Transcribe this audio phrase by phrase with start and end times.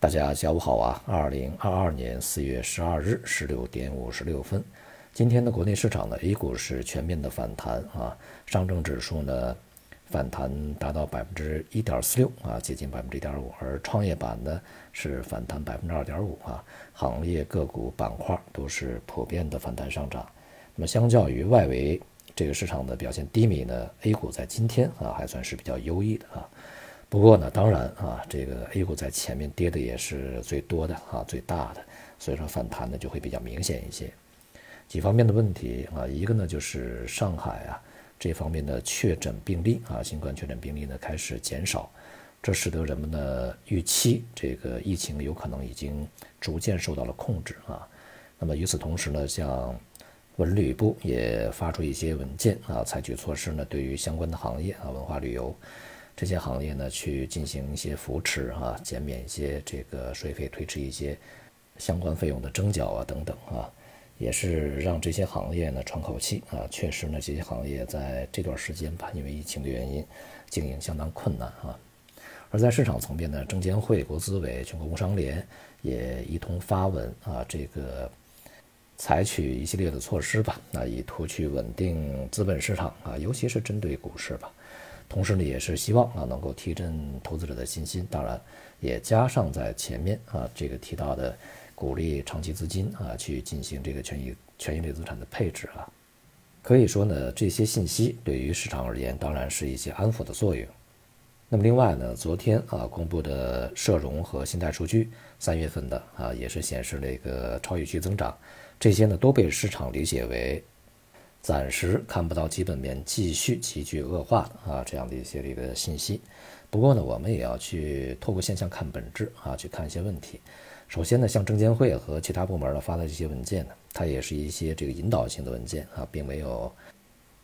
[0.00, 1.02] 大家下午好啊！
[1.06, 4.64] 二零二二年四月十二日十六点五十六分，
[5.12, 8.16] 今天的国内市场呢，A 股是全面的反弹啊，
[8.46, 9.54] 上证指数呢
[10.06, 14.58] 反弹达到百分之一点四六啊，接近百分之一点五，而创业板呢
[14.90, 16.64] 是反弹百分之二点五啊，
[16.94, 20.26] 行业个股板块都是普遍的反弹上涨。
[20.76, 22.00] 那么相较于外围
[22.34, 26.48] 这个市场的表现低迷呢，A 股在今天啊还算是比较优异的啊。
[27.10, 31.84] 不过呢，当然啊，这个 A 股在前面跌的也是最多的啊，最大的，
[32.20, 34.08] 所以说反弹呢就会比较明显一些。
[34.86, 37.82] 几方面的问题啊，一个呢就是上海啊
[38.16, 41.90] 这方面的确诊病例啊，新冠确诊病例呢开始减少，
[42.40, 46.06] 这使得人们的预期这个疫情有可能已经
[46.40, 47.88] 逐渐受到了控制啊。
[48.38, 49.76] 那么与此同时呢，像
[50.36, 55.52] 文旅部也发出一些文件啊，采取措施呢，对于相关的行业啊，文化旅游。
[56.20, 61.16] 这些行业呢，去进行一些扶持啊，减免一些这个税费，推迟一些
[61.78, 63.72] 相关费用的征缴啊，等等啊，
[64.18, 66.68] 也是让这些行业呢喘口气啊。
[66.70, 70.04] 确实呢，这些行业在这段时间吧，因为疫情的原因，
[70.50, 71.78] 经营相当困难啊。
[72.50, 75.42] 而在市场层面呢，证监会、国资委、全国工商联
[75.80, 78.10] 也一同发文啊，这个
[78.98, 84.52] 采取一系列的措施吧，那以图去稳定资本市场啊，尤其是针对股市吧。
[85.10, 88.40] 同时呢，也是希望啊能够提振投资者的信心，当然
[88.78, 91.36] 也加上在前面啊这个提到的
[91.74, 95.82] 鼓励长期资金啊去进行这个权益权益类资产的配置啊，
[96.62, 100.64] 可以说呢这些信息对于市场而言当然是一些安抚的作用。
[101.48, 108.32] 那么另外呢，昨天啊公布的社融和信贷数据，三月份的啊也是显示了一个超预期增长，
[108.78, 110.62] 这些呢都被市场理解为。
[111.42, 116.20] 暂时看不到基本面继续急剧恶化啊这样的一些这个信息。
[116.68, 120.38] 不过呢，我们也要去透过现象看本质啊，去看一些问题。
[120.86, 126.70] 首先呢，像证监会和其他部门呢发的这些文件呢，它也是一些这个引导性的文件啊，并没有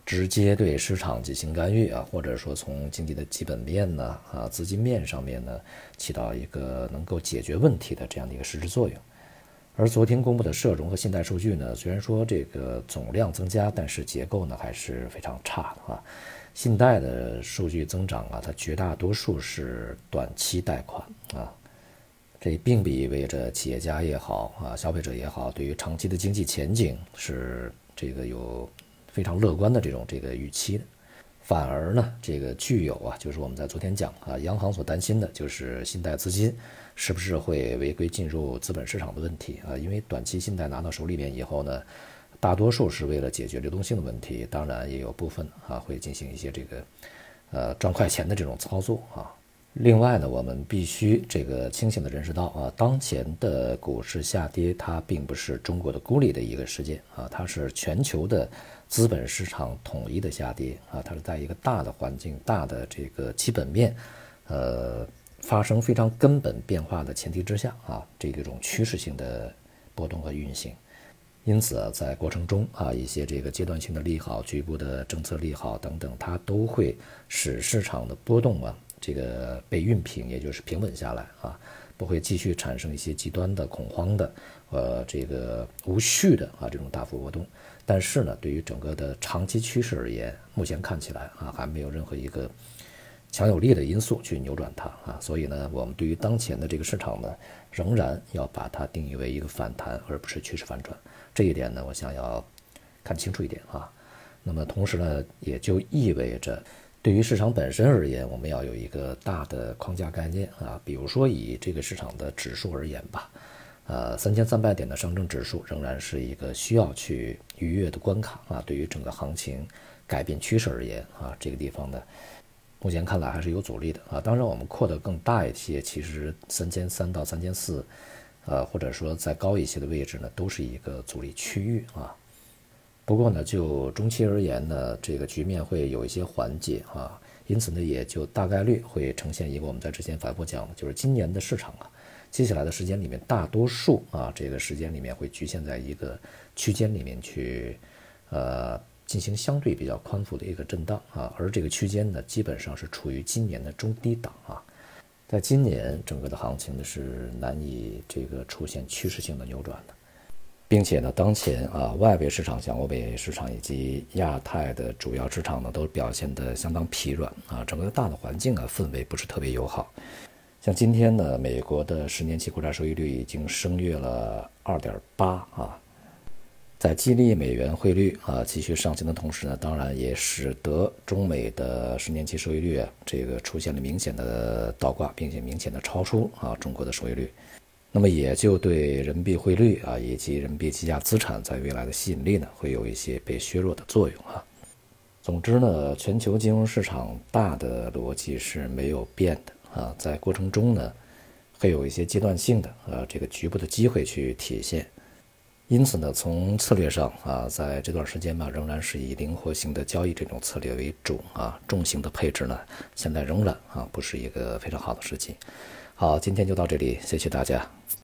[0.05, 5.61] 直接对市场进行干预啊，或者说从经济的基本面呢啊资金面上面呢
[5.97, 8.97] 起到一个能够解决问题的这样的一个实质作用。
[9.79, 16.03] 而昨天公布的社融和信贷数据呢，虽然说这个总量增加，但是结构呢还是非常差的啊。
[16.55, 21.53] 信贷的数据增长啊，它绝大多数是短期贷款啊，
[22.41, 28.67] 这并不意味着企业家也好啊，消费者也好，对于长期的经济前景是这个有
[29.13, 30.85] 非常乐观的这种这个预期的。
[31.47, 36.53] 反而呢，这个具有啊，就是我们在昨天讲啊，央行所担心的就是信贷资金
[36.97, 39.79] 是不是会违规进入资本市场的问题啊。
[39.79, 41.81] 因为短期信贷拿到手里面以后呢，
[42.41, 46.85] 大多数是为了解决流动性的问题，当然也有部分啊会进行一些这个
[47.53, 49.31] 呃赚快钱的这种操作啊。
[49.79, 58.49] 另外呢，我们必须这个清醒的认识到啊，当前的股市下跌，它并不是中国的孤立的一个事件啊，它是全球的。
[58.89, 63.95] 资本市场统一的下跌啊，它是在一个大的环境、大的这个基本面，
[64.47, 65.05] 呃，
[65.41, 69.53] 发生非常根本变化的前提之下啊，这种趋势性的
[69.93, 70.73] 波动和运行。
[71.43, 76.97] 因此，在过程中啊，一些这个阶段性的利好、局部的政策利好等等，它都会
[77.29, 81.59] 使市场的波动啊，这个被熨平，也就是平稳下来啊，
[81.97, 84.35] 不会继续产生一些极端的恐慌的，
[84.71, 87.47] 呃，这个无序的啊这种大幅波动。
[87.85, 92.51] 但是呢，对于整个的长期趋势而言，目前看起来啊，还没有任何一个
[93.31, 97.33] 强有力的因素去扭转它啊，所以呢，我们对于当前的这个市场呢，
[97.71, 100.99] 仍然要把它定义为一个反弹，而不是趋势反转。
[101.35, 102.45] 这一点呢，我想要
[103.05, 103.89] 看清楚一点啊。
[104.43, 106.63] 那么同时呢，也就意味着，
[107.07, 113.31] 对于市场本身而言，我们要有一个大的框架概念啊，比如说以这个市场的指数而言吧。
[113.87, 118.61] 呃，三千三百点的上证指数仍然是一个需要去逾越的关卡啊。
[118.67, 119.65] 对于整个行情
[120.05, 122.03] 改变趋势而言啊，这个地方呢，
[122.81, 124.21] 目前看来还是有阻力的啊。
[124.21, 127.87] 当然，我们扩得更大一些，其实三千三到三千四，
[128.47, 132.13] 呃，或者说再高一些的位置呢，都是一个阻力区域啊。
[133.07, 141.89] 不过呢，就中期而言呢，这个局面会有一些缓解啊，因此呢，也就大概率会呈现一个我们在之前反复讲的，就是今年的市场啊。
[142.33, 146.19] 接下来的时间里面，大多数啊，这个时间里面会局限在一个
[146.57, 147.79] 区间里面去，
[148.31, 154.61] 呃，进行相对比较宽幅的一个震荡啊，而这个区间呢，基本上是处于今年的中低档啊，
[155.29, 159.95] 在今年整个的行情呢是难以这个出现趋势性的扭转的，
[160.69, 169.93] 并且呢，当前啊，外围市场像欧美市场以及亚太的主要市场呢，都表现得相当疲软啊，整个大的环境啊，氛围不是特别友好。
[170.61, 175.79] 像今天呢，美国的十年期国债收益率已经升越了二点八啊，
[176.81, 187.33] 在激励美元汇率啊继续上行的同时呢，当然也使得中美的十年期收益率啊这个出现了明显的倒挂，并且明显的超出啊中国的收益率。
[187.97, 194.45] 那么也就对人民币汇率啊，以及人民币计价资产在未来的吸引力呢，会有一些被削弱的作用啊。
[195.23, 200.93] 总之呢，全球金融市场大的逻辑是没有变的啊，在过程中呢，
[201.59, 204.87] 会有一些阶段性的呃这个局部的机会去体现。
[205.69, 212.61] 因此呢，从策略上啊，在这段时间吧，仍然是以灵活性的交易这种策略为主啊，重型的配置呢，
[212.95, 215.35] 现在仍然啊不是一个非常好的时机。
[215.99, 217.67] 好，今天就到这里，谢谢大家。